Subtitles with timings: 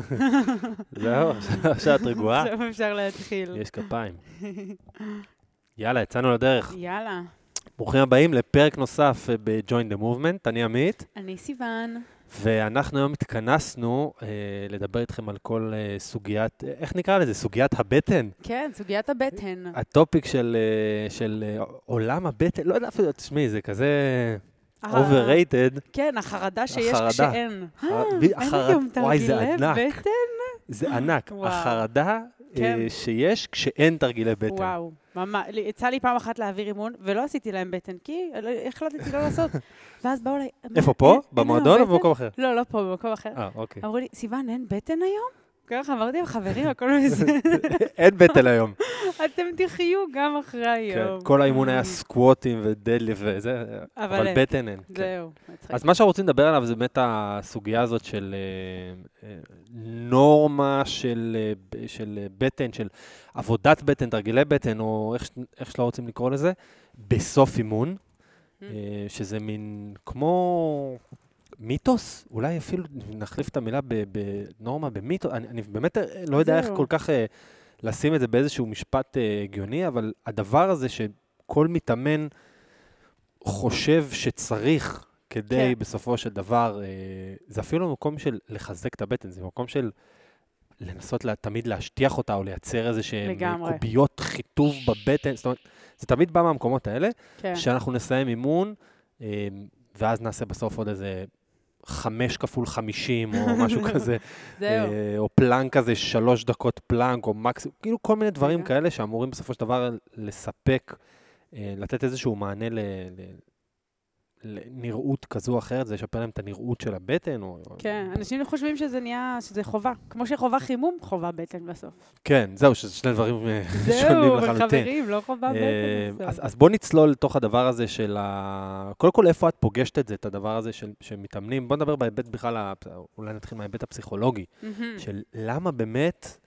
[1.02, 1.30] זהו,
[1.72, 2.42] עכשיו את רגועה?
[2.42, 3.56] עכשיו אפשר להתחיל.
[3.56, 4.14] יש כפיים.
[5.78, 6.74] יאללה, יצאנו לדרך.
[6.76, 7.20] יאללה.
[7.78, 12.02] ברוכים הבאים לפרק נוסף ב-Join the Movement, אני עמית, אני סיוון.
[12.40, 14.28] ואנחנו היום התכנסנו אה,
[14.68, 17.34] לדבר איתכם על כל אה, סוגיית, אה, איך נקרא לזה?
[17.34, 18.28] סוגיית הבטן.
[18.42, 19.64] כן, סוגיית הבטן.
[19.74, 23.86] הטופיק של, אה, של אה, עולם הבטן, לא יודע אפילו, תשמעי, זה כזה
[24.84, 25.80] overrated.
[25.92, 27.08] כן, החרדה שיש החרדה.
[27.10, 27.66] כשאין.
[27.84, 29.76] אה, אין זה תרגילי ענק.
[29.78, 30.10] בטן?
[30.68, 31.32] זה ענק.
[31.44, 32.18] החרדה אה,
[32.54, 32.78] כן.
[32.88, 34.54] שיש כשאין תרגילי בטן.
[34.54, 35.46] וואו, ממש.
[35.52, 39.50] יצא לי פעם אחת להעביר אימון, ולא עשיתי להם בטן, כי לא- החלטתי לא לעשות.
[40.04, 41.20] ואז באו אליי, "מה, איפה, פה?
[41.32, 42.28] במועדון או בטן?" במקום אחר?
[42.38, 43.30] לא, לא פה, במקום אחר.
[43.36, 43.82] אה, אוקיי.
[43.84, 45.30] אמרו לי, סיוון, אין בטן היום?
[45.66, 47.52] ככה אמרתי להם, חברים, הכל בסדר.
[47.98, 48.72] אין בטן היום.
[49.24, 51.20] אתם תחיו גם אחרי כן, היום.
[51.20, 53.64] כל האימון היה סקווטים ודדליפט וזה,
[53.96, 54.34] אבל.
[54.36, 54.80] בטן אין.
[54.94, 55.02] כן.
[55.02, 55.70] זהו, מצחיק.
[55.70, 59.36] אז מה שאנחנו רוצים לדבר עליו זה באמת הסוגיה הזאת של אה, אה,
[59.84, 61.52] נורמה של, אה,
[62.38, 62.88] בטן, של
[63.34, 65.16] עבודת בטן, תרגילי בטן, או
[65.60, 66.52] איך, שלא רוצים לקרוא לזה,
[67.08, 67.96] בסוף אימון,
[68.60, 68.62] Mm.
[68.62, 70.98] אה, שזה מין כמו
[71.58, 73.80] מיתוס, אולי אפילו נחליף את המילה
[74.60, 75.98] בנורמה במיתוס, אני, אני באמת
[76.28, 76.76] לא יודע איך זהו.
[76.76, 77.08] כל כך
[77.82, 82.26] לשים את זה באיזשהו משפט אה, הגיוני, אבל הדבר הזה שכל מתאמן
[83.44, 85.78] חושב שצריך כדי כן.
[85.78, 86.88] בסופו של דבר, אה,
[87.46, 89.90] זה אפילו מקום של לחזק את הבטן, זה מקום של
[90.80, 93.72] לנסות לה, תמיד להשטיח אותה או לייצר איזה שהן לגמרי.
[93.72, 95.58] קוביות חיטוב בבטן, זאת אומרת,
[95.98, 97.08] זה תמיד בא מהמקומות האלה,
[97.38, 97.56] כן.
[97.56, 98.74] שאנחנו נסיים אימון,
[99.20, 99.48] אה,
[99.98, 101.24] ואז נעשה בסוף עוד איזה
[101.86, 104.16] חמש כפול חמישים, או משהו כזה,
[104.58, 104.92] זהו.
[104.92, 108.62] אה, או פלנק כזה, שלוש דקות פלנק, או מקסימום, כאילו כל מיני דברים.
[108.62, 110.94] כאלה שאמורים בסופו של דבר לספק,
[111.54, 112.66] אה, לתת איזשהו מענה
[114.44, 117.58] לנראות כזו או אחרת, זה ישפר להם את הנראות של הבטן, או...
[117.78, 119.92] כן, אנשים חושבים שזה נהיה, שזה חובה.
[120.10, 121.94] כמו שחובה חימום, חובה בטן בסוף.
[122.24, 123.62] כן, זהו, שזה שני דברים אה,
[124.00, 124.84] שונים זהו, לחלוטין.
[124.84, 126.44] חברים, לא חובה אה, בטן אז, בסוף.
[126.44, 128.92] אז בוא נצלול לתוך הדבר הזה של ה...
[128.96, 131.68] קודם כל, איפה את פוגשת את זה, את הדבר הזה של, שמתאמנים?
[131.68, 132.72] בוא נדבר בהיבט בכלל,
[133.18, 134.44] אולי נתחיל מההיבט הפסיכולוגי.
[134.98, 136.38] של למה באמת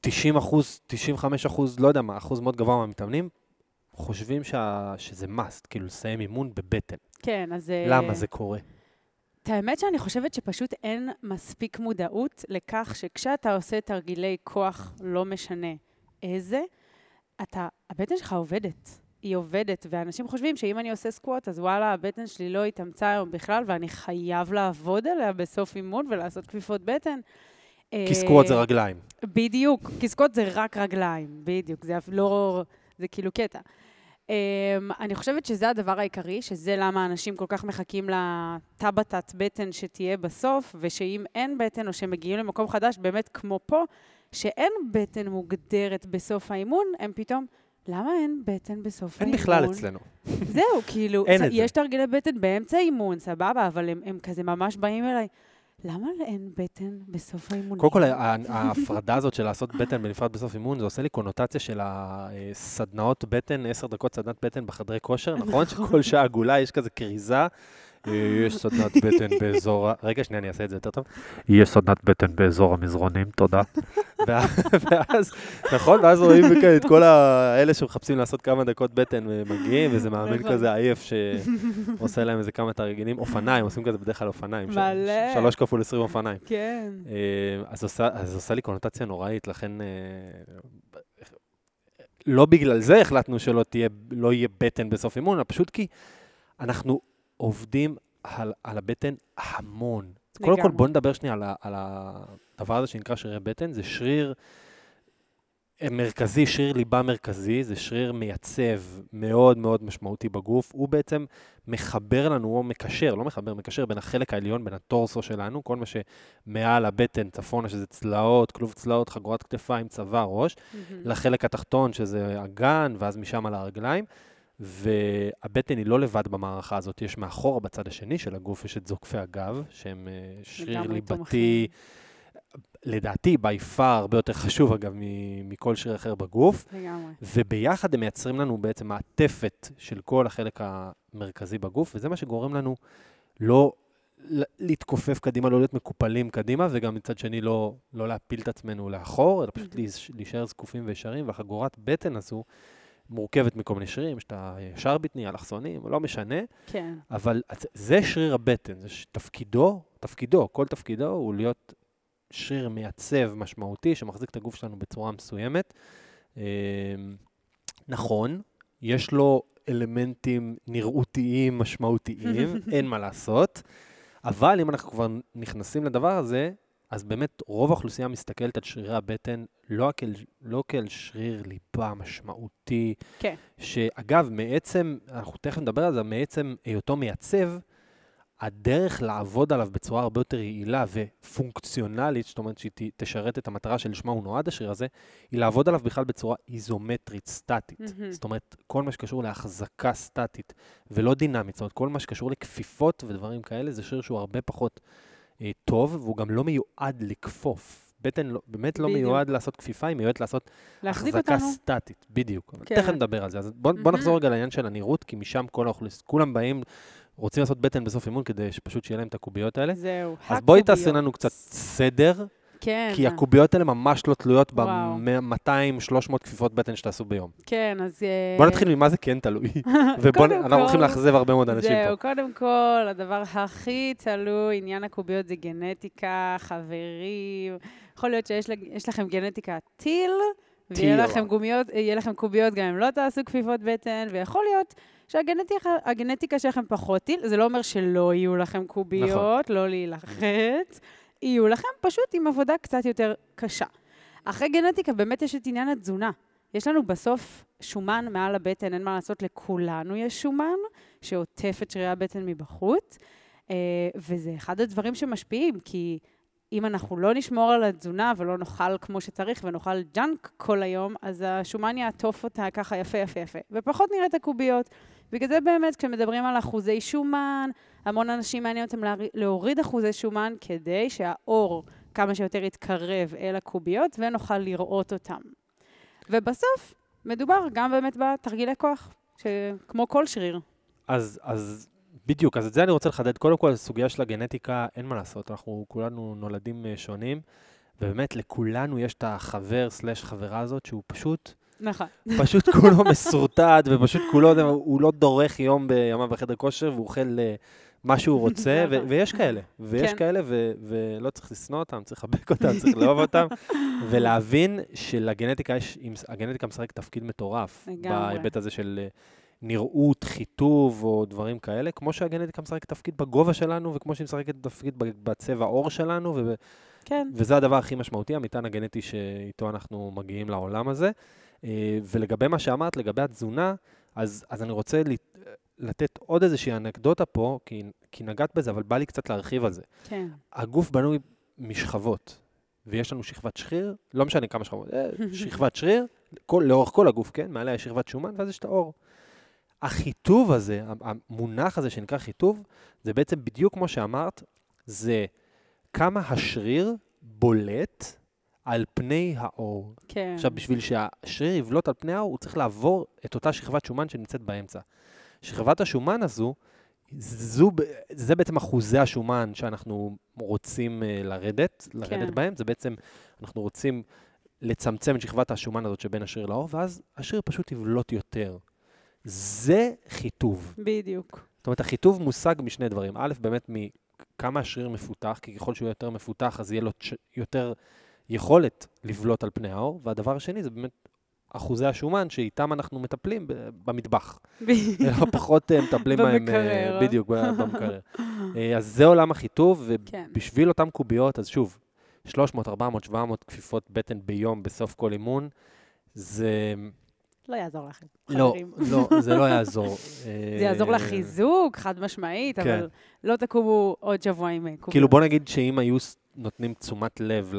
[0.00, 3.28] 90 אחוז, 95 אחוז, לא יודע מה, אחוז מאוד גבוה מהמתאמנים,
[3.94, 4.94] חושבים שה...
[4.98, 6.96] שזה must, כאילו לסיים אימון בבטן.
[7.22, 7.70] כן, אז...
[7.70, 8.58] אה, למה זה קורה?
[9.42, 15.72] את האמת שאני חושבת שפשוט אין מספיק מודעות לכך שכשאתה עושה תרגילי כוח, לא משנה
[16.22, 16.62] איזה,
[17.42, 19.00] אתה, הבטן שלך עובדת.
[19.22, 23.30] היא עובדת, ואנשים חושבים שאם אני עושה סקווט, אז וואלה, הבטן שלי לא התאמצה היום
[23.30, 27.20] בכלל, ואני חייב לעבוד עליה בסוף אימון ולעשות כפיפות בטן.
[27.90, 28.96] כי סקווט זה רגליים.
[29.24, 32.62] בדיוק, כי סקווט זה רק רגליים, בדיוק, זה לא,
[32.98, 33.58] זה כאילו קטע.
[34.28, 40.16] Um, אני חושבת שזה הדבר העיקרי, שזה למה אנשים כל כך מחכים לטבתת בטן שתהיה
[40.16, 43.84] בסוף, ושאם אין בטן או שמגיעים למקום חדש, באמת כמו פה,
[44.32, 47.46] שאין בטן מוגדרת בסוף האימון, הם פתאום,
[47.88, 49.40] למה אין בטן בסוף אין האימון?
[49.40, 49.98] בכלל אצלנו.
[50.24, 51.56] זהו, כאילו, אין את זה.
[51.56, 55.28] יש תרגילי בטן באמצע האימון, סבבה, אבל הם, הם כזה ממש באים אליי,
[55.84, 57.78] למה אין בטן בסוף האימון?
[57.78, 58.02] קודם כל,
[58.48, 63.66] ההפרדה הזאת של לעשות בטן בנפרד בסוף אימון, זה עושה לי קונוטציה של הסדנאות בטן,
[63.66, 65.66] עשר דקות סדנת בטן בחדרי כושר, נכון?
[65.70, 67.46] שכל שעה עגולה יש כזה כריזה.
[68.08, 68.12] אה,
[68.46, 69.94] יש סדנת בטן באזור ה...
[70.02, 71.04] רגע, שנייה, אני אעשה את זה יותר טוב.
[71.48, 73.62] יש סדנת בטן באזור המזרונים, תודה.
[74.82, 75.32] ואז,
[75.74, 76.00] נכון?
[76.02, 76.44] ואז רואים
[76.76, 80.52] את כל האלה שמחפשים לעשות כמה דקות בטן אה, מגיעים, ואיזה מאמן נכון.
[80.52, 83.18] כזה עייף שעושה להם איזה כמה תרגילים.
[83.18, 84.68] אופניים, עושים כזה בדרך כלל אופניים.
[84.68, 85.34] מלא.
[85.34, 86.38] שלוש כפול עשרים אופניים.
[86.46, 86.92] כן.
[87.06, 89.86] אה, אז עושה, אז עושה לי קונוטציה נוראית, לכן אה,
[92.26, 95.86] לא בגלל זה החלטנו שלא תהיה, לא יהיה בטן בסוף אימון, אלא פשוט כי
[96.60, 97.00] אנחנו
[97.36, 100.04] עובדים על, על הבטן המון.
[100.34, 100.76] אז קודם כל לגמרי.
[100.76, 104.34] בואו נדבר שנייה על, ה- על הדבר הזה שנקרא שרירי בטן, זה שריר
[105.82, 108.80] אה, מרכזי, שריר ליבה מרכזי, זה שריר מייצב
[109.12, 111.24] מאוד מאוד משמעותי בגוף, הוא בעצם
[111.68, 115.84] מחבר לנו, או מקשר, לא מחבר, מקשר בין החלק העליון, בין הטורסו שלנו, כל מה
[115.86, 120.56] שמעל הבטן, צפונה, שזה צלעות, כלוב צלעות, חגורת כתפיים, צוואר, ראש,
[121.04, 124.04] לחלק התחתון, שזה הגן, ואז משם על הרגליים.
[124.60, 129.18] והבטן היא לא לבד במערכה הזאת, יש מאחורה בצד השני של הגוף, יש את זוקפי
[129.18, 131.68] הגב, שהם אה, שריר ליבתי.
[132.86, 134.92] לדעתי, by far, הרבה יותר חשוב, אגב,
[135.44, 136.64] מכל שריר אחר בגוף.
[136.72, 137.12] לגמרי.
[137.22, 142.76] וביחד הם מייצרים לנו בעצם מעטפת של כל החלק המרכזי בגוף, וזה מה שגורם לנו
[143.40, 143.72] לא
[144.58, 149.44] להתכופף קדימה, לא להיות מקופלים קדימה, וגם מצד שני לא, לא להפיל את עצמנו לאחור,
[149.44, 149.74] אלא פשוט
[150.14, 152.44] להישאר זקופים וישרים, והחגורת בטן הזו
[153.10, 156.34] מורכבת מכל מיני שרירים, יש את הישר בטני, אלכסונים, לא משנה,
[156.66, 156.94] כן.
[157.10, 157.42] אבל
[157.74, 161.74] זה- שריר הבטן, זה תפקידו, תפקידו, כל תפקידו הוא להיות
[162.30, 165.74] שריר מייצב משמעותי שמחזיק את הגוף שלנו בצורה מסוימת.
[166.36, 166.42] אה,
[167.88, 168.40] נכון,
[168.82, 173.62] יש לו אלמנטים נראותיים משמעותיים, אין מה לעשות,
[174.24, 176.50] אבל אם אנחנו כבר נכנסים לדבר הזה,
[176.94, 182.94] אז באמת רוב האוכלוסייה מסתכלת על שרירי הבטן לא כאל, לא כאל שריר ליבה משמעותי,
[183.18, 183.34] כן.
[183.58, 187.50] שאגב, מעצם, אנחנו תכף נדבר על זה, מעצם היותו מייצב,
[188.40, 194.12] הדרך לעבוד עליו בצורה הרבה יותר יעילה ופונקציונלית, זאת אומרת שהיא תשרת את המטרה שלשמה
[194.12, 194.86] הוא נועד, השריר הזה,
[195.30, 197.80] היא לעבוד עליו בכלל בצורה איזומטרית, סטטית.
[197.80, 198.12] מהמם.
[198.12, 200.54] זאת אומרת, כל מה שקשור להחזקה סטטית
[200.90, 204.80] ולא דינמית, זאת אומרת, כל מה שקשור לכפיפות ודברים כאלה, זה שריר שהוא הרבה פחות
[205.64, 207.80] טוב, והוא גם לא מיועד לכפוף.
[208.00, 209.00] בטן לא, באמת לא בדיוק.
[209.00, 210.50] מיועד לעשות כפיפה, היא מיועדת לעשות
[210.82, 211.52] החזקה אותנו.
[211.52, 212.54] סטטית, בדיוק.
[212.64, 212.74] כן.
[212.74, 213.38] תכף נדבר על זה.
[213.38, 213.96] אז בוא, בוא מהמם.
[213.96, 216.62] נחזור רגע לעניין של הנראות, כי משם כל האוכלוסייה, כולם באים,
[217.16, 219.74] רוצים לעשות בטן בסוף אימון כדי שפשוט שיהיה להם את הקוביות האלה.
[219.74, 220.96] זהו, אז בואי תעשי הקוביות.
[220.96, 222.26] לנו קצת סדר,
[222.64, 224.96] כן, כי הקוביות האלה ממש לא תלויות וואו.
[225.04, 227.30] ב-200-300 כפיפות בטן שתעשו ביום.
[227.46, 228.02] כן, אז...
[228.02, 229.48] אה, בוא נתחיל ממה זה כן תלוי.
[230.02, 231.84] ובואו, קודם אנחנו הולכים לאכזב הרבה מאוד אנשים פה.
[231.86, 237.58] זהו, קודם כל, הדבר הכי תלוי, עניין הקוביות זה גנטיקה, חברים.
[237.96, 240.10] יכול להיות שיש לכם גנטיקה טיל,
[240.70, 240.96] ויהיה.
[240.96, 244.74] לכם, גומיות, לכם קוביות גם אם לא תעשו כפיפות בטן, ויכול להיות
[245.08, 250.80] שהגנטיקה הגנטיקה שלכם פחות טיל, זה לא אומר שלא יהיו לכם קוביות, לא להילחץ,
[251.24, 253.66] יהיו לכם פשוט עם עבודה קצת יותר קשה.
[254.24, 256.10] אחרי גנטיקה באמת יש את עניין התזונה.
[256.54, 260.56] יש לנו בסוף שומן מעל הבטן, אין מה לעשות, לכולנו יש שומן
[261.02, 262.98] שעוטף את שרירי הבטן מבחוץ,
[263.50, 263.56] אה,
[263.96, 265.98] וזה אחד הדברים שמשפיעים, כי
[266.52, 271.24] אם אנחנו לא נשמור על התזונה ולא נאכל כמו שצריך ונאכל ג'אנק כל היום, אז
[271.26, 274.70] השומן יעטוף אותה ככה יפה יפה יפה, ופחות נראה את הקוביות.
[275.12, 277.50] בגלל זה באמת, כשמדברים על אחוזי שומן,
[277.84, 278.78] המון אנשים מעניין אותם
[279.14, 281.64] להוריד אחוזי שומן כדי שהאור
[281.94, 285.20] כמה שיותר יתקרב אל הקוביות ונוכל לראות אותם.
[286.10, 290.40] ובסוף, מדובר גם באמת בתרגילי כוח, שכמו כל שריר.
[290.88, 291.68] אז, אז
[292.06, 293.18] בדיוק, אז את זה אני רוצה לחדד.
[293.18, 297.20] קודם כל, הסוגיה של הגנטיקה, אין מה לעשות, אנחנו כולנו נולדים אה, שונים,
[297.80, 301.86] ובאמת לכולנו יש את החבר סלש חברה הזאת, שהוא פשוט, נכון.
[302.18, 307.34] פשוט כולו מסורטט, ופשוט כולו, הוא לא דורך יום בימיו בחדר כושר, והוא אוכל אה,
[307.84, 308.78] מה שהוא רוצה, ו-.
[308.88, 309.96] ויש כאלה, ויש כן.
[309.96, 313.26] כאלה, ו- ולא צריך לשנוא אותם, צריך לחבק אותם, צריך לאהוב אותם,
[313.90, 315.78] ולהבין שלגנטיקה יש,
[316.08, 317.68] הגנטיקה משחקת תפקיד מטורף.
[317.82, 318.88] בהיבט הזה של אה,
[319.42, 324.74] נראות, חיטוב או דברים כאלה, כמו שהגנטיקה משחקת תפקיד בגובה שלנו, וכמו שהיא משחקת תפקיד
[324.78, 326.34] בצבע עור שלנו, ו-
[326.84, 327.08] כן.
[327.14, 330.90] וזה הדבר הכי משמעותי, המטען הגנטי שאיתו אנחנו מגיעים לעולם הזה.
[331.44, 331.50] אה,
[331.82, 333.54] ולגבי מה שאמרת, לגבי התזונה,
[333.96, 335.18] אז, אז אני רוצה לת-
[335.58, 337.62] לתת עוד איזושהי אנקדוטה פה, כי,
[337.92, 339.62] כי נגעת בזה, אבל בא לי קצת להרחיב על זה.
[339.84, 340.08] כן.
[340.32, 340.98] הגוף בנוי
[341.38, 342.18] משכבות,
[342.66, 344.90] ויש לנו שכבת שריר, לא משנה כמה שכבות, אה,
[345.20, 345.86] שכבת שריר,
[346.26, 347.30] כל, לאורך כל הגוף, כן?
[347.30, 348.72] מעליה יש שכבת שומן, ואז יש את האור.
[349.62, 352.42] החיטוב הזה, המונח הזה שנקרא חיטוב,
[352.82, 354.22] זה בעצם בדיוק כמו שאמרת,
[354.66, 355.06] זה
[355.72, 357.84] כמה השריר בולט
[358.44, 359.74] על פני האור.
[359.88, 360.12] כן.
[360.14, 364.20] עכשיו, בשביל שהשריר יבלוט על פני האור, הוא צריך לעבור את אותה שכבת שומן שנמצאת
[364.20, 364.60] באמצע.
[365.24, 366.34] שכבת השומן הזו,
[366.98, 367.50] זו,
[367.92, 372.14] זה בעצם אחוזי השומן שאנחנו רוצים uh, לרדת, לרדת כן.
[372.14, 372.36] בהם.
[372.36, 372.74] זה בעצם,
[373.22, 373.82] אנחנו רוצים
[374.42, 378.38] לצמצם את שכבת השומן הזאת שבין השריר לאור, ואז השריר פשוט יבלוט יותר.
[379.04, 380.54] זה חיטוב.
[380.58, 381.28] בדיוק.
[381.36, 382.96] זאת אומרת, החיטוב מושג משני דברים.
[382.96, 386.70] א', באמת מכמה השריר מפותח, כי ככל שהוא יותר מפותח, אז יהיה לו
[387.16, 387.52] יותר
[388.08, 389.80] יכולת לבלוט על פני האור.
[389.84, 390.83] והדבר השני זה באמת
[391.36, 393.26] אחוזי השומן, שאיתם אנחנו מטפלים
[393.64, 394.18] במטבח.
[394.80, 396.08] אלא פחות אה, מטפלים בהם...
[396.08, 396.78] אה, במקרר.
[396.82, 397.80] בדיוק, במקרר.
[398.36, 400.06] אה, אז זה עולם החיטוב, כן.
[400.10, 401.58] ובשביל אותן קוביות, אז שוב,
[402.06, 405.28] 300, 400, 700 כפיפות בטן ביום בסוף כל אימון,
[405.94, 406.54] זה...
[407.28, 408.52] לא יעזור לכם, לא, חברים.
[408.70, 409.76] לא, זה לא יעזור.
[410.38, 412.58] זה יעזור לחיזוק, חד משמעית, כן.
[412.58, 412.68] אבל
[413.04, 414.70] לא תקומו עוד שבוע עם קוביות.
[414.70, 415.76] כאילו, בוא נגיד שאם היו
[416.16, 417.34] נותנים תשומת לב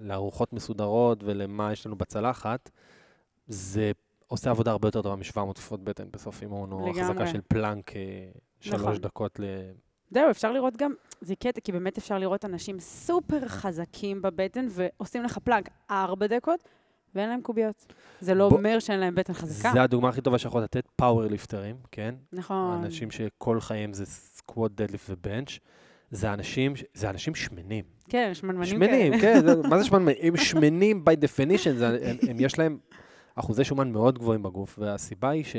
[0.00, 2.70] לארוחות מסודרות ולמה יש לנו בצלחת,
[3.46, 3.92] זה
[4.26, 6.90] עושה עבודה הרבה יותר טובה מ-700 כפיפות בטן בסוף אימון, או.
[6.90, 8.02] החזקה של plank אה,
[8.60, 8.96] שלוש נכון.
[8.96, 9.44] דקות ל...
[10.10, 15.22] זהו, אפשר לראות גם, זה קטע, כי באמת אפשר לראות אנשים סופר חזקים בבטן ועושים
[15.22, 16.60] לך plank ארבע דקות,
[17.14, 17.92] ואין להם קוביות.
[18.20, 19.70] זה לא בוא- אומר שאין להם בטן חזקה.
[19.72, 22.14] זה הדוגמה הכי טובה שיכול לתת, פאוור ליפטרים, כן?
[22.32, 22.80] נכון.
[22.84, 25.58] אנשים שכל חייהם זה squat, deadlift ו bench,
[26.10, 27.84] זה אנשים, זה אנשים שמנים.
[28.08, 29.20] כן, שמנמנים שמנים.
[29.20, 29.38] כן,
[29.70, 30.16] מה זה שמנים?
[30.22, 32.78] הם שמנים by definition, זה, הם, הם, יש להם
[33.36, 35.56] אחוזי שומן מאוד גבוהים בגוף, והסיבה היא ש...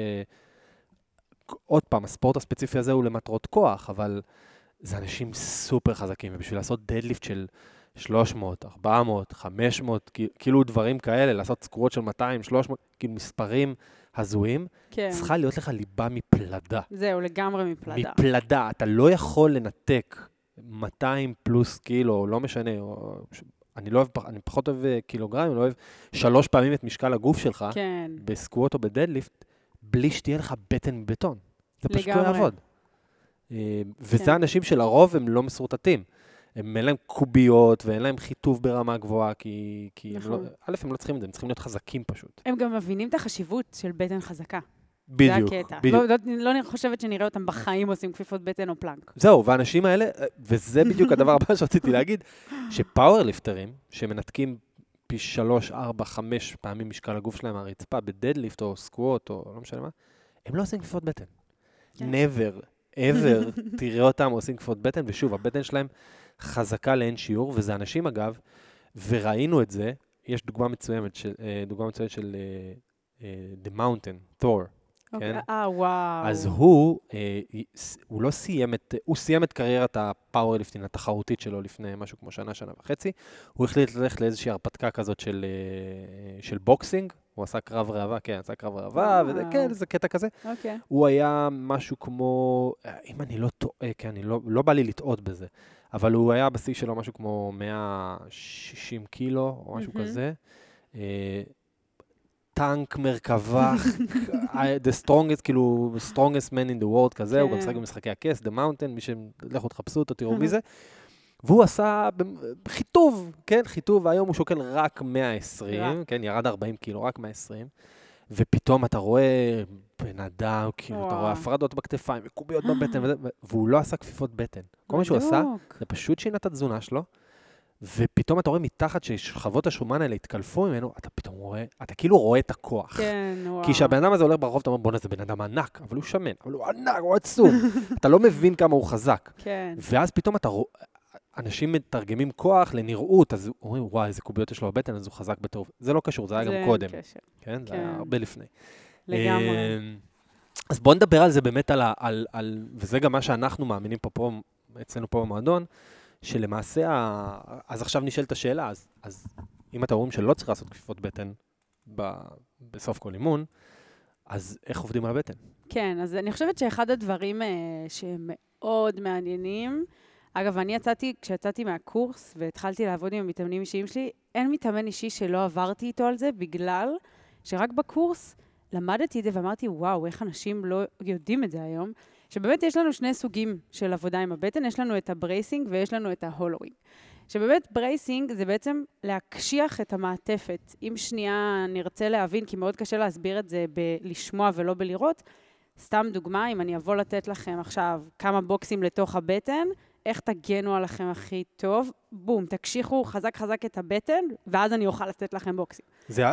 [1.65, 4.21] עוד פעם, הספורט הספציפי הזה הוא למטרות כוח, אבל
[4.79, 7.47] זה אנשים סופר חזקים, ובשביל לעשות דדליפט של
[7.95, 13.75] 300, 400, 500, כאילו דברים כאלה, לעשות סקורות של 200, 300, כאילו מספרים
[14.15, 15.09] הזויים, כן.
[15.11, 16.81] צריכה להיות לך ליבה מפלדה.
[16.89, 18.11] זהו, לגמרי מפלדה.
[18.17, 18.69] מפלדה.
[18.69, 23.19] אתה לא יכול לנתק 200 פלוס קילו, לא משנה, או,
[23.77, 25.73] אני לא אוהב, אני פחות אוהב אה, קילוגרמים, אני לא אוהב
[26.11, 28.11] שלוש פעמים את משקל הגוף שלך, כן.
[28.25, 29.45] בסקווט או בדדליפט,
[29.81, 31.37] בלי שתהיה לך בטן מבטון.
[31.81, 32.21] זה פשוט לא.
[32.21, 32.59] יעבוד.
[33.51, 34.31] אה, וזה כן.
[34.31, 36.03] אנשים שלרוב הם לא מסורטטים.
[36.55, 40.31] הם אין להם קוביות ואין להם חיטוב ברמה גבוהה, כי, כי הם נכון.
[40.43, 42.41] לא, א', הם לא צריכים את זה, הם צריכים להיות חזקים פשוט.
[42.45, 44.59] הם גם מבינים את החשיבות של בטן חזקה.
[45.09, 45.79] בדיוק, זה הקטע.
[45.79, 45.95] בדיוק.
[45.95, 49.13] לא, לא, לא חושבת שנראה אותם בחיים עושים כפיפות בטן או פלנק.
[49.15, 50.05] זהו, והאנשים האלה,
[50.39, 52.23] וזה בדיוק הדבר הבא שרציתי להגיד,
[52.75, 54.57] שפאוורליפטרים, שמנתקים
[55.07, 59.81] פי שלוש, ארבע, חמש פעמים משקל הגוף שלהם מהרצפה, בדדליפט או סקווט או לא משנה
[59.81, 59.89] מה,
[60.45, 61.25] הם לא עושים כפיפות בטן.
[61.97, 62.11] כן.
[62.11, 62.61] never,
[62.95, 65.87] ever תראה אותם עושים כפיפות בטן, ושוב, הבטן שלהם
[66.41, 68.39] חזקה לאין שיעור, וזה אנשים אגב,
[69.07, 69.93] וראינו את זה,
[70.27, 72.73] יש דוגמה מצוינת של, אה, דוגמה מצוינת של אה,
[73.21, 74.76] אה, The Mountain, Thor.
[75.13, 75.39] אוקיי, כן.
[75.49, 76.27] אה, וואו.
[76.27, 77.39] אז הוא, אה,
[78.07, 82.31] הוא לא סיים את, הוא סיים את קריירת ה powerlifting התחרותית שלו לפני משהו כמו
[82.31, 83.11] שנה, שנה וחצי.
[83.53, 87.13] הוא החליט ללכת לאיזושהי הרפתקה כזאת של, אה, של boxing.
[87.35, 89.43] הוא עשה קרב ראווה, כן, עשה קרב ראווה, וזה.
[89.51, 90.27] כן, זה קטע כזה.
[90.45, 90.77] אוקיי.
[90.87, 94.83] הוא היה משהו כמו, אה, אם אני לא טועה, כן, אני לא, לא בא לי
[94.83, 95.45] לטעות בזה,
[95.93, 100.07] אבל הוא היה בשיא שלו משהו כמו 160 קילו, או משהו מהמם.
[100.07, 100.33] כזה.
[102.59, 103.73] אה, טנק, מרכבה,
[104.85, 107.61] the strongest, כאילו, strongest man in the world כזה, הוא גם כן.
[107.61, 109.09] משחק במשחקי הכס, The Mountain, מי ש...
[109.43, 110.59] לכו תחפשו אותו, תראו מי זה.
[111.43, 112.09] והוא עשה
[112.67, 116.07] חיטוב, כן, חיטוב, והיום הוא שוקל רק 120, רק.
[116.07, 117.67] כן, ירד 40 קילו, רק 120.
[118.31, 119.63] ופתאום אתה רואה
[120.03, 121.31] בן אדם, כאילו, אתה רואה.
[121.31, 123.01] הפרדות בכתפיים, וקוביות בבטן,
[123.43, 124.61] והוא לא עשה כפיפות בטן.
[124.87, 125.43] כל מה שהוא עשה.
[125.79, 127.03] זה פשוט שינה את התזונה שלו,
[127.81, 132.39] ופתאום אתה רואה מתחת ששכבות השומן האלה התקלפו ממנו, אתה פתאום רואה, אתה כאילו רואה
[132.39, 132.97] את הכוח.
[132.97, 133.63] כן, וואו.
[133.63, 136.03] כי כשהבן אדם הזה הולך ברחוב, אתה אומר, בואנה, זה בן אדם ענק, אבל הוא
[136.03, 137.49] שמן, אבל הוא ענק, הוא עצום.
[137.99, 139.31] אתה לא מבין כמה הוא חזק.
[139.37, 139.75] כן.
[139.77, 140.65] ואז פתאום אתה רואה,
[141.37, 145.37] אנשים מתרגמים כוח לנראות, אז אומרים, וואי, איזה קוביות יש לו בבטן, אז הוא חזק
[145.41, 145.69] בטוב.
[145.79, 147.19] זה לא קשור, זה היה זה גם קודם, קשר.
[147.41, 147.59] כן?
[147.65, 147.79] זה כן.
[147.79, 148.45] היה הרבה לפני.
[149.07, 149.77] לגמרי.
[149.77, 149.97] אמ,
[150.69, 154.09] אז בואו נדבר על זה באמת, על, על, על, וזה גם מה שאנחנו מאמינים פה,
[154.09, 154.31] פה
[154.81, 155.65] אצלנו פה במועדון,
[156.21, 159.27] שלמעשה, ה, אז עכשיו נשאלת השאלה, אז, אז
[159.73, 161.31] אם אתם אומרים שלא צריך לעשות כפיפות בטן
[161.95, 162.11] ב,
[162.61, 163.45] בסוף כל אימון,
[164.25, 165.33] אז איך עובדים על הבטן?
[165.69, 167.47] כן, אז אני חושבת שאחד הדברים אה,
[167.89, 169.85] שהם מאוד מעניינים,
[170.33, 175.45] אגב, אני יצאתי, כשיצאתי מהקורס והתחלתי לעבוד עם המתאמנים אישיים שלי, אין מתאמן אישי שלא
[175.45, 176.89] עברתי איתו על זה, בגלל
[177.43, 178.35] שרק בקורס
[178.73, 181.91] למדתי את זה ואמרתי, וואו, איך אנשים לא יודעים את זה היום,
[182.29, 185.93] שבאמת יש לנו שני סוגים של עבודה עם הבטן, יש לנו את ה bracing ויש
[185.93, 186.73] לנו את ה hollowing.
[187.29, 190.75] שבאמת bracing זה בעצם להקשיח את המעטפת.
[190.83, 195.23] אם שנייה נרצה להבין, כי מאוד קשה להסביר את זה בלשמוע ולא בלראות,
[195.79, 199.67] סתם דוגמה, אם אני אבוא לתת לכם עכשיו כמה בוקסים לתוך הבטן,
[200.07, 201.91] איך תגנו עליכם הכי טוב?
[202.11, 205.85] בום, תקשיחו חזק חזק את הבטן, ואז אני אוכל לתת לכם בוקסים.
[206.07, 206.23] זה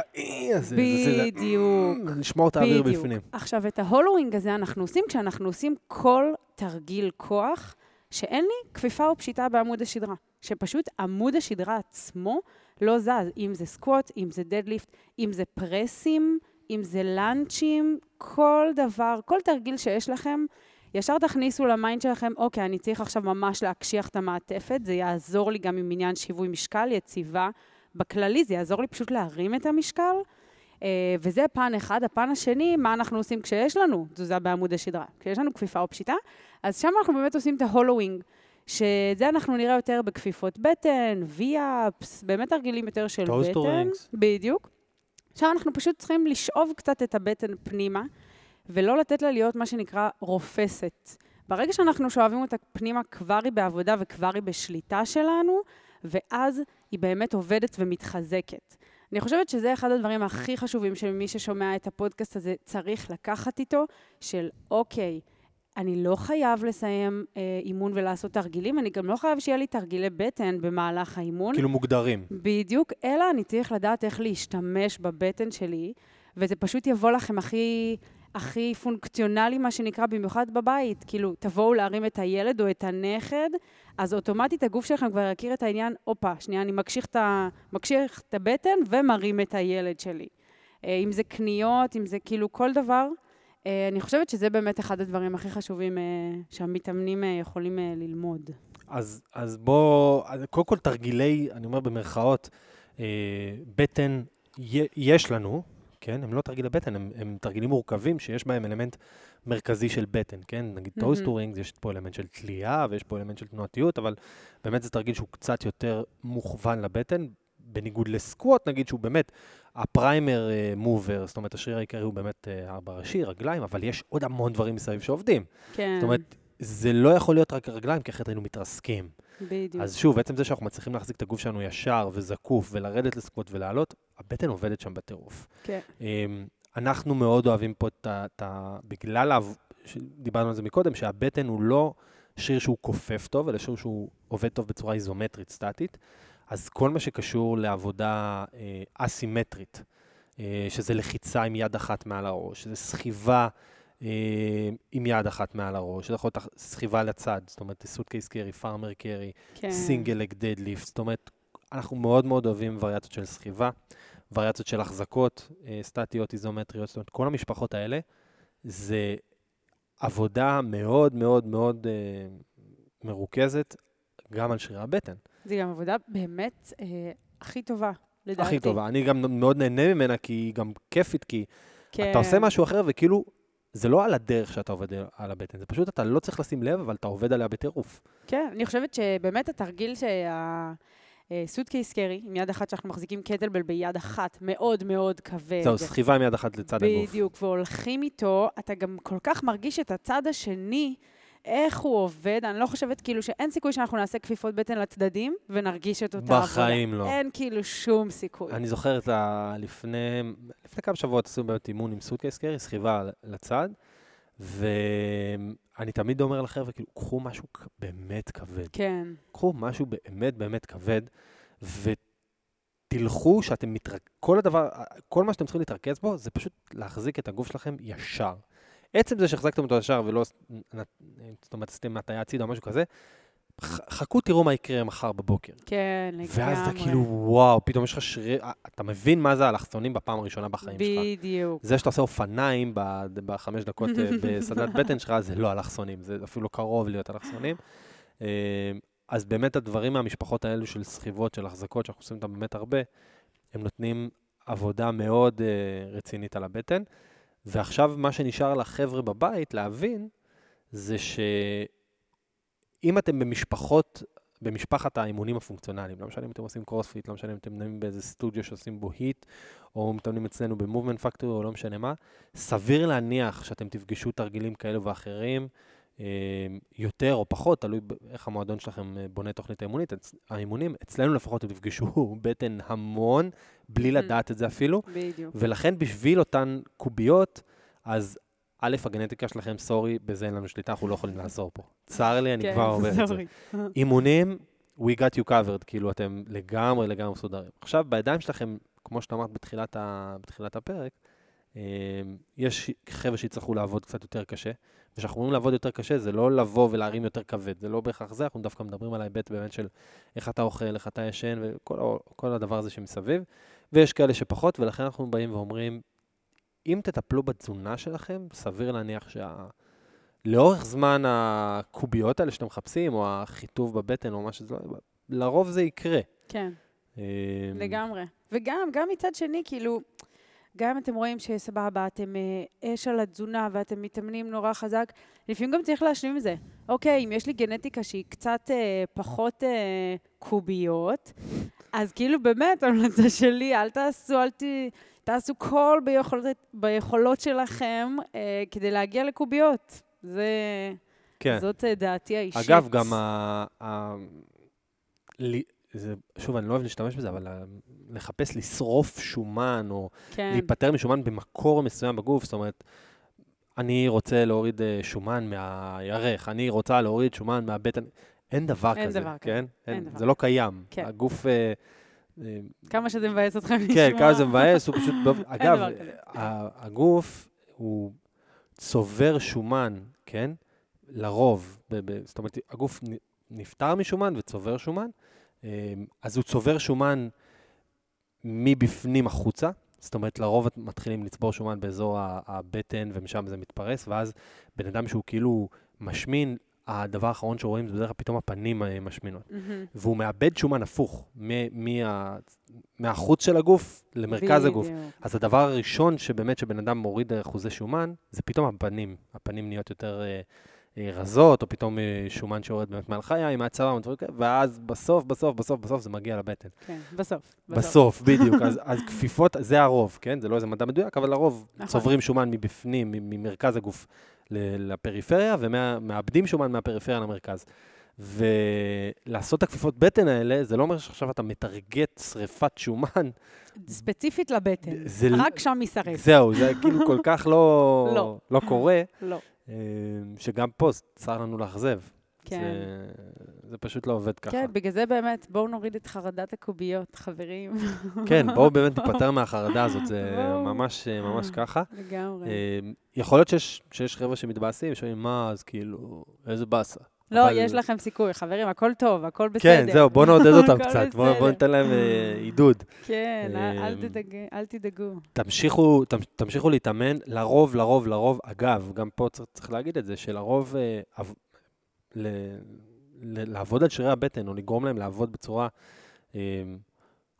[0.60, 1.98] זה- זה- בדיוק.
[2.18, 2.82] לשמור את האוויר.
[2.82, 3.20] בפנים.
[3.32, 7.74] עכשיו, את ה hollowing הזה אנחנו עושים כשאנחנו עושים כל תרגיל כוח,
[8.10, 10.14] שאין לי כפיפה או פשיטה בעמוד השדרה.
[10.40, 12.38] שפשוט עמוד השדרה עצמו
[12.80, 14.88] לא זז, אם זה squat, אם זה deadlift,
[15.18, 16.38] אם זה פרסים,
[16.70, 20.40] אם זה לאנצ'ים, כל דבר, כל תרגיל שיש לכם,
[20.94, 25.52] ישר תכניסו ל mind שלכם, אוקיי, אני צריך עכשיו ממש להקשיח את המעטפת, זה יעזור
[25.52, 27.48] לי גם עם עניין שיווי משקל, יציבה.
[27.94, 30.14] בכללי זה יעזור לי פשוט להרים את המשקל.
[30.82, 30.88] אה,
[31.20, 32.04] וזה פן אחד.
[32.04, 35.04] הפן השני, מה אנחנו עושים כשיש לנו תזוזה בעמוד השדרה.
[35.20, 36.14] כשיש לנו כפיפה או פשיטה,
[36.62, 38.22] אז שם אנחנו באמת עושים את ה hollowing,
[38.66, 43.60] שזה אנחנו נראה יותר בכפיפות בטן, V-ups, באמת תרגילים יותר של בטן.
[43.60, 44.08] rings.
[44.14, 44.70] בדיוק.
[45.32, 48.02] עכשיו אנחנו פשוט צריכים לשאוב קצת את הבטן פנימה,
[48.68, 51.16] ולא לתת לה להיות מה שנקרא רופסת.
[51.48, 55.60] ברגע שאנחנו שואבים אותה פנימה, כבר היא בעבודה וכבר היא בשליטה שלנו,
[56.04, 58.76] ואז היא באמת עובדת ומתחזקת.
[59.12, 63.84] אני חושבת שזה אחד הדברים הכי חשובים שמי ששומע את הפודקאסט הזה צריך לקחת איתו,
[64.20, 65.20] של אוקיי,
[65.76, 70.10] אני לא חייב לסיים אה, אימון ולעשות תרגילים, אני גם לא חייב שיהיה לי תרגילי
[70.10, 71.54] בטן במהלך האימון.
[71.54, 72.24] כאילו מוגדרים.
[72.30, 75.92] בדיוק, אלא אני צריך לדעת איך להשתמש בבטן שלי,
[76.36, 77.96] וזה פשוט יבוא לכם הכי,
[78.34, 81.04] הכי פונקציונלי, מה שנקרא, במיוחד בבית.
[81.06, 83.50] כאילו, תבואו להרים את הילד או את הנכד,
[83.98, 88.22] אז אוטומטית הגוף שלכם כבר יכיר את העניין, הופה, שנייה, אני מקשיח את, ה, מקשיח
[88.28, 90.26] את הבטן ומרים את הילד שלי.
[90.84, 93.08] אה, אם זה קניות, אם זה כאילו כל דבר.
[93.66, 96.02] אה, אני חושבת שזה באמת אחד הדברים הכי חשובים אה,
[96.50, 98.50] שהמתאמנים יכולים ללמוד.
[98.88, 102.50] אז, אז בוא, קודם כל תרגילי, אני אומר במרכאות,
[103.76, 104.22] בטן
[104.96, 105.62] יש לנו,
[106.04, 106.24] כן?
[106.24, 108.96] הם לא תרגילי בטן, הם, הם תרגילים מורכבים שיש בהם אלמנט
[109.46, 110.66] מרכזי של בטן, כן?
[110.74, 111.14] נגיד מהמם.
[111.14, 114.14] toes to ring, יש פה אלמנט של תלייה ויש פה אלמנט של תנועתיות, אבל
[114.64, 117.26] באמת זה תרגיל שהוא קצת יותר מוכוון לבטן,
[117.58, 119.32] בניגוד ל squat, נגיד שהוא באמת
[119.74, 124.04] ה prime mover, זאת אומרת, השריר העיקרי הוא באמת אה, ארבע ראשי, רגליים, אבל יש
[124.08, 125.44] עוד המון דברים מסביב שעובדים.
[125.72, 126.20] כן, זאת אומרת,
[126.58, 129.08] זה לא יכול להיות רק רגליים, כי אחרת היינו מתרסקים.
[129.40, 129.82] בדיוק.
[129.82, 133.94] אז שוב, עצם זה שאנחנו מצליחים להחזיק את הגוף שלנו ישר וזקוף ולרדת לסקווט ולעלות,
[134.18, 135.46] הבטן עובדת שם בטירוף.
[135.62, 135.80] כן.
[136.00, 138.26] אמ, אנחנו מאוד אוהבים פה את ה...
[138.26, 139.40] את ה בגלל,
[140.18, 141.94] דיברנו על זה מקודם, שהבטן הוא לא
[142.36, 145.98] שריר שהוא כופף טוב, אלא שריר שהוא עובד טוב בצורה איזומטרית, סטטית.
[146.48, 149.82] אז כל מה שקשור לעבודה אה, אסימטרית,
[150.40, 153.48] אה, שזה לחיצה עם יד אחת מעל הראש, שזה סחיבה
[154.02, 154.08] אה,
[154.92, 158.94] עם יד אחת מעל הראש, שזה יכול להיות סחיבה לצד, זאת אומרת, suitcase carry, farmer
[158.94, 159.32] carry.
[159.70, 161.30] single leg deadlift, זאת אומרת,
[161.74, 163.70] אנחנו מאוד מאוד אוהבים וריאציות של סחיבה,
[164.32, 167.98] וריאציות של החזקות, אה, סטטיות, איזומטריות, זאת אומרת, כל המשפחות האלה,
[168.64, 169.14] זה
[170.00, 172.36] עבודה מאוד מאוד מאוד אה,
[173.04, 173.76] מרוכזת
[174.32, 175.14] גם על שרירי הבטן.
[175.44, 177.92] זה גם עבודה באמת אה, הכי טובה,
[178.26, 178.48] לדעתי.
[178.48, 178.88] הכי טובה.
[178.88, 181.44] אני גם מאוד נהנה ממנה, כי היא גם כיפית, כי
[181.92, 182.10] כן.
[182.10, 183.24] אתה עושה משהו אחר, וכאילו,
[183.72, 186.80] זה לא על הדרך שאתה עובד על הבטן, זה פשוט, אתה לא צריך לשים לב,
[186.80, 188.00] אבל אתה עובד עליה בטירוף.
[188.26, 190.72] כן, אני חושבת שבאמת התרגיל שה...
[191.46, 195.60] סוטקייס קרי, עם יד אחת שאנחנו מחזיקים קטלבל ביד אחת, מאוד מאוד כבד.
[195.64, 197.10] זהו, סחיבה עם יד אחת לצד הגוף.
[197.10, 200.94] בדיוק, והולכים איתו, אתה גם כל כך מרגיש את הצד השני,
[201.44, 202.40] איך הוא עובד.
[202.44, 206.40] אני לא חושבת כאילו שאין סיכוי שאנחנו נעשה כפיפות בטן לצדדים ונרגיש את אותה עבודה.
[206.40, 207.06] בחיים לא.
[207.06, 208.52] אין כאילו שום סיכוי.
[208.52, 209.54] אני זוכר את ה...
[209.58, 209.98] לפני,
[210.64, 213.68] לפני כמה שבועות עשינו באמת אימון עם סוטקייס קרי, סחיבה לצד,
[214.38, 217.44] ואני תמיד אומר לחבר'ה, כאילו, קחו משהו
[217.78, 218.68] באמת כבד.
[218.72, 221.02] כן, קחו משהו באמת באמת כבד,
[221.62, 224.02] ותלכו שאתם מתרכ...
[224.20, 224.68] כל הדבר,
[225.08, 228.34] כל מה שאתם צריכים להתרכז בו, זה פשוט להחזיק את הגוף שלכם ישר.
[228.94, 230.24] עצם זה שהחזקתם אותו ישר ולא,
[231.42, 232.84] זאת אומרת, עשיתם הטעיה הצידה או משהו כזה,
[233.60, 235.52] חכו תראו מה יקרה מחר בבוקר.
[235.66, 236.28] כן, לגמרי.
[236.34, 240.48] ואז אתה כאילו, וואו, פתאום יש לך שריר, אתה מבין מה זה האלכסונים בפעם הראשונה
[240.48, 241.18] בחיים שלך.
[241.18, 241.62] בדיוק.
[241.62, 242.72] זה שאתה עושה אופניים
[243.14, 247.56] בחמש דקות אה, בסדנת בטן שלך, זה לא אלכסונים, זה אפילו קרוב להיות אלכסונים.
[248.22, 248.26] אה,
[249.08, 252.78] אז באמת הדברים מהמשפחות האלו של סחיבות, של החזקות, שאנחנו עושים אותם באמת הרבה,
[253.54, 254.10] הם נותנים
[254.46, 256.82] עבודה מאוד אה, רצינית על הבטן.
[257.46, 260.08] ועכשיו מה שנשאר לחבר'ה בבית להבין,
[260.72, 260.96] זה
[262.84, 264.02] שאם אתם במשפחות,
[264.42, 268.02] במשפחת האימונים הפונקציונליים, לא משנה אם אתם עושים קרוספיט, לא משנה אם אתם מתאמנים באיזה
[268.02, 269.26] סטודיו שעושים בו היט,
[269.76, 271.94] או מתאמנים אצלנו במובמנט פקטורי, או לא משנה מה,
[272.34, 275.48] סביר להניח שאתם תפגשו תרגילים כאלו ואחרים,
[276.00, 276.04] אה,
[276.78, 279.92] יותר או פחות, תלוי איך המועדון שלכם אה, בונה תוכנית האימונית,
[280.30, 280.74] האימונים.
[280.82, 281.86] אצלנו לפחות אתם תפגשו
[282.22, 283.30] בטן המון,
[283.68, 283.92] בלי Mhm.
[283.92, 284.82] לדעת את זה אפילו.
[284.94, 285.32] בדיוק.
[285.38, 287.42] ולכן בשביל אותן קוביות,
[287.84, 288.18] אז
[288.66, 291.62] א', הגנטיקה שלכם, סורי, בזה אין לנו שליטה, אנחנו לא יכולים לעזור פה.
[291.86, 293.14] צר לי, אני כן, כבר אומר את זה.
[293.76, 294.38] אימונים,
[294.78, 297.50] we got you covered, כאילו, אתם לגמרי לגמרי מסודרים.
[297.60, 300.16] עכשיו, בידיים שלכם, כמו שאתה אמרת בתחילת, ה...
[300.22, 300.92] בתחילת הפרק,
[301.56, 301.62] אה,
[302.36, 304.50] יש חבר'ה שיצטרכו לעבוד קצת יותר קשה.
[304.92, 308.24] וכשאנחנו אומרים לעבוד יותר קשה, זה לא לבוא ולהרים יותר כבד, זה לא בהכרח זה,
[308.24, 309.68] אנחנו דווקא מדברים על ההיבט באמת של
[310.16, 313.22] איך אתה אוכל, איך אתה ישן, וכל הדבר הזה שמסביב.
[313.72, 315.80] ויש כאלה שפחות, ולכן אנחנו באים ואומרים,
[316.66, 319.46] אם תטפלו בתזונה שלכם, סביר להניח שה...
[320.24, 325.62] לאורך זמן הקוביות האלה שאתם מחפשים, או החיטוב בבטן, או מה שזה לא, לרוב זה
[325.62, 326.00] יקרה.
[326.28, 326.52] כן.
[326.98, 327.04] אה,
[327.54, 328.04] לגמרי.
[328.32, 329.80] וגם, גם מצד שני, כאילו,
[330.56, 334.92] גם אם אתם רואים שסבבה, אתם אה, אש על התזונה ואתם מתאמנים נורא חזק,
[335.28, 336.34] לפעמים גם צריך להשלים עם זה.
[336.68, 341.12] אוקיי, אם יש לי גנטיקה שהיא קצת אה, פחות אה, קוביות,
[341.72, 344.42] אז כאילו באמת, המלצה שלי, אל תעשו, אל ת...
[345.04, 349.80] תעשו כל ביכולות, ביכולות שלכם אה, כדי להגיע לקוביות.
[350.02, 350.28] זה...
[351.20, 351.38] כן.
[351.40, 352.50] זאת אה, דעתי האישית.
[352.50, 353.44] אגב, גם ה...
[353.62, 353.94] ה...
[355.18, 357.44] לי- זה, שוב, אני לא אוהב להשתמש בזה, אבל ה-
[357.90, 362.64] לחפש לשרוף שומן, או כן, להיפטר משומן במקור מסוים בגוף, זאת אומרת,
[363.58, 367.82] אני רוצה להוריד אה, שומן מהירך, אני רוצה להוריד שומן מהבטן,
[368.32, 369.44] אין דבר אין כזה, דבר כזה, כן?
[369.66, 370.64] אין דבר זה לא קיים.
[370.70, 370.84] כן.
[370.84, 371.26] הגוף...
[371.26, 371.52] אה, אה,
[372.70, 373.74] כמה שזה מבאס אתכם לשמוע.
[373.74, 374.94] כן, כמה זה מבאס, הוא פשוט...
[375.26, 375.58] אגב,
[376.56, 377.92] הגוף הוא
[378.58, 380.30] צובר שומן, כן?
[380.88, 381.60] לרוב,
[382.04, 382.80] זאת אומרת, הגוף
[383.30, 384.88] נפטר משומן וצובר שומן,
[385.44, 387.08] אה, אז הוא צובר שומן
[388.24, 394.12] מבפנים החוצה, זאת אומרת, לרוב מתחילים לצבור שומן באזור הבטן, ומשם זה מתפרס, ואז
[394.56, 395.48] בן אדם שהוא כאילו
[395.80, 399.22] משמין, הדבר האחרון שרואים זה בדרך כלל פתאום הפנים אה, משמינות.
[399.30, 399.64] מהמם.
[399.74, 402.16] והוא מאבד שומן הפוך, מ- מה-
[402.78, 404.66] מהחוץ של הגוף למרכז הגוף.
[404.66, 404.80] בדיוק.
[405.02, 408.96] אז הדבר הראשון שבאמת שבן אדם מוריד אחוזי שומן, זה פתאום הפנים.
[409.14, 410.20] הפנים נהיות יותר אה,
[410.78, 415.04] אה, רזות, או פתאום אה, שומן שיורד באמת מעל חיים, מהצבא, ודברים כאלה, ואז בסוף,
[415.04, 416.48] בסוף, בסוף, בסוף זה מגיע לבטן.
[416.66, 417.34] כן, בסוף.
[417.48, 418.42] בסוף, בדיוק.
[418.42, 420.20] אז, אז כפיפות, זה הרוב, כן?
[420.20, 421.66] זה לא איזה מדע מדויק, אבל לרוב נכון.
[421.66, 423.86] צוברים שומן מבפנים, ממרכז הגוף
[424.30, 427.44] לפריפריה, ומאבדים שומן מהפריפריה למרכז.
[427.98, 433.10] ולעשות את הכפיפות בטן האלה, זה לא אומר שעכשיו אתה מטרגט שריפת שומן.
[433.68, 434.70] ספציפית לבטן.
[434.86, 435.96] זה- רק שם יישרף.
[436.04, 438.18] זהו, זה כאילו כל כך לא, לא.
[438.30, 439.18] לא קורה, לא.
[439.48, 439.54] אה,
[440.18, 441.80] שגם פה צר לנו לאכזב.
[442.24, 442.40] כן.
[442.40, 442.92] זה,
[443.50, 444.30] זה פשוט לא עובד ככה.
[444.30, 447.52] כן, בגלל זה באמת, בואו נוריד את חרדת הקוביות, חברים.
[448.06, 450.14] כן, בואו באמת ניפטר מהחרדה הזאת, זה.
[450.44, 451.62] ממש, ממש ככה.
[451.78, 452.28] לגמרי.
[452.28, 452.58] אה,
[452.96, 456.80] יכול להיות שיש, שיש חבר'ה שמתבאסים, שאומרים, מה, אז כאילו, איזה באסה.
[457.10, 459.42] לא, אבל- יש לכם סיכוי, חברים, הכל טוב, הכל בסדר.
[459.66, 461.30] כן, זהו, בואו נעודד אותם קצת, בואו בוא.
[461.30, 462.62] ניתן להם אה, עידוד.
[462.86, 464.84] כן, אל- אמ, תדאג- אל תדאגו.
[465.12, 469.96] תמשיכו, תמ- תמשיכו להתאמן, לרוב, לרוב, לרוב, אגב, גם פה צריך, צריך להגיד את זה,
[469.96, 470.80] שלרוב אה,
[471.94, 472.06] ל,
[473.00, 475.48] ל, לעבוד על שרירי הבטן, או לגרום להם לעבוד בצורה
[476.14, 476.20] אה,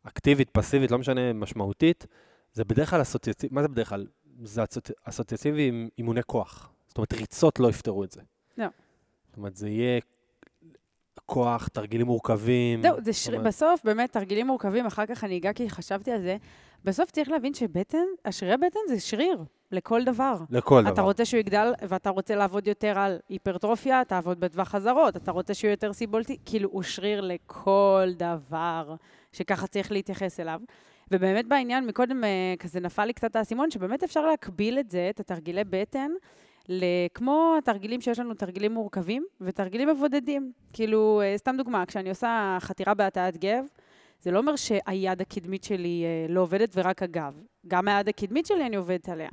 [0.03, 2.07] אקטיבית, פסיבית, לא משנה, משמעותית,
[2.53, 4.07] זה בדרך כלל אסוציאטיבי, מה זה בדרך כלל?
[4.45, 6.73] זה אסוצ- אסוציאטיבי עם אימוני כוח.
[6.89, 8.21] זאת אומרת, ריצות לא יפתרו את זה.
[8.59, 8.67] לא.
[9.27, 10.01] זאת אומרת, זה יהיה
[11.27, 12.83] כוח, תרגילים מורכבים.
[12.83, 16.23] זהו, זה שריר, אומרת, בסוף באמת תרגילים מורכבים, אחר כך אני אגע כי חשבתי על
[16.23, 16.37] זה.
[16.85, 20.37] בסוף צריך להבין שבטן, השרירי בטן זה שריר לכל דבר.
[20.51, 20.93] לכל דבר.
[20.93, 25.17] אתה רוצה שהוא יגדל ואתה רוצה לעבוד יותר על היפרטרופיה, תעבוד בטווח חזרות.
[25.17, 28.95] אתה רוצה שהוא יותר סיבולטי, כאילו הוא שריר לכל דבר
[29.33, 30.61] שככה צריך להתייחס אליו.
[31.11, 35.21] ובאמת בעניין, מקודם אה, כזה נפל לי קצת האסימון, שבאמת אפשר להקביל את זה, את
[35.21, 36.11] התרגילי בטן,
[37.15, 40.53] כמו התרגילים שיש לנו, תרגילים מורכבים ותרגילים מבודדים.
[40.73, 43.65] כאילו, אה, סתם דוגמה, כשאני עושה חתירה בהטעת גב,
[44.21, 47.35] זה לא אומר שהיד הקדמית שלי אה, לא עובדת ורק הגב.
[47.69, 49.29] גם היד הקדמית שלי אני עובדת עליה.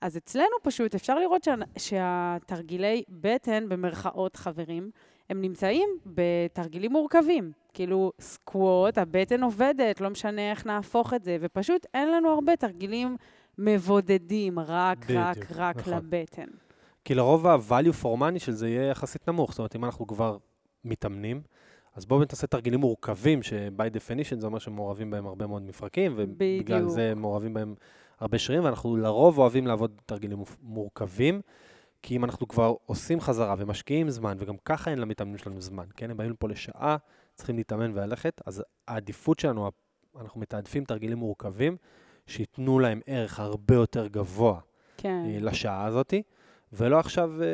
[0.00, 4.90] אז אצלנו פשוט אפשר לראות שה, שהתרגילי בטן, במרכאות חברים,
[5.30, 7.52] הם נמצאים בתרגילים מורכבים.
[7.74, 13.16] כאילו, סקווט, הבטן עובדת, לא משנה איך נהפוך את זה, ופשוט אין לנו הרבה תרגילים
[13.58, 15.94] מבודדים, רק, בדיוק, רק, רק נכון.
[15.94, 16.46] לבטן.
[17.04, 19.50] כי לרוב ה-value for money של זה יהיה יחסית נמוך.
[19.50, 20.36] זאת אומרת, אם אנחנו כבר
[20.84, 21.42] מתאמנים,
[21.94, 26.12] אז בואו באמת נעשה תרגילים מורכבים, ש-by definition זה אומר שמעורבים בהם הרבה מאוד מפרקים,
[26.16, 26.88] ובגלל בדיוק.
[26.88, 27.74] זה מעורבים בהם
[28.20, 31.40] הרבה שרירים, ואנחנו לרוב אוהבים לעבוד תרגילים מורכבים,
[32.02, 36.10] כי אם אנחנו כבר עושים חזרה ומשקיעים זמן, וגם ככה אין למתאמנים שלנו זמן, כן?
[36.10, 36.96] הם באים לפה לשעה,
[37.34, 39.70] צריכים להתאמן וללכת, אז העדיפות שלנו,
[40.20, 41.76] אנחנו מתעדפים תרגילים מורכבים,
[42.26, 44.60] שייתנו להם ערך הרבה יותר גבוה
[44.96, 45.24] כן.
[45.26, 46.22] אה, לשעה הזאתי,
[46.72, 47.46] ולא עכשיו, אה,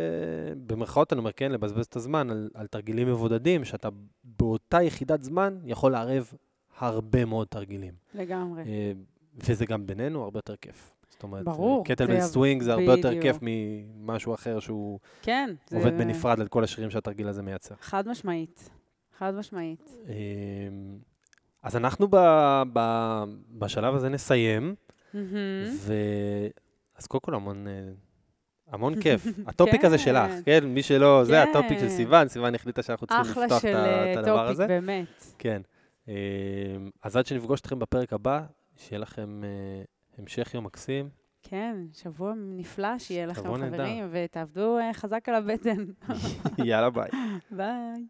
[0.66, 3.88] במרכאות אני אומר, כן, לבזבז את הזמן על, על תרגילים מבודדים, שאתה
[4.25, 6.33] באותה יחידת זמן יכול לערב
[6.79, 7.94] הרבה מאוד תרגילים.
[8.14, 8.62] לגמרי.
[9.34, 10.94] אה, וזה גם בינינו הרבה יותר כיף.
[11.10, 13.20] זאת אומרת, ברור, kettlebell זה- סווינג זה הרבה יותר.
[13.22, 15.50] כיף ממשהו אחר שהוא כן.
[15.70, 17.74] זה- עובד בנפרד על כל השרירים שהתרגיל הזה מייצר.
[17.80, 18.70] חד משמעית.
[19.18, 19.90] חד משמעית.
[20.08, 20.14] אה,
[21.62, 22.16] אז אנחנו ב,
[22.72, 22.80] ב,
[23.58, 24.74] בשלב הזה נסיים,
[25.14, 25.28] מהמם.
[25.76, 25.94] ו...
[26.96, 27.66] אז קודם כל המון...
[27.68, 27.72] אה,
[28.68, 29.26] המון כיף.
[29.48, 30.40] ה topic הזה שלך, כן.
[30.44, 30.64] כן?
[30.64, 31.50] מי שלא, זה כן.
[31.50, 34.50] ה topic של סיוון, סיוון החליטה שאנחנו צריכים אחלה לפתוח של את אה, הדבר topic,
[34.50, 34.66] הזה.
[34.66, 35.24] באמת.
[35.38, 35.62] כן.
[36.08, 36.14] אה,
[37.02, 38.42] אז עד שנפגוש אתכם בפרק הבא,
[38.76, 39.82] שיהיה לכם אה,
[40.18, 41.08] המשך יום מקסים.
[41.42, 43.42] כן, שבוע נפלא שיהיה לכם.
[43.42, 45.85] חברים, ותעבדו אה, חזק על הבטן.
[46.68, 47.11] יאללה ביי.
[47.50, 48.06] ביי.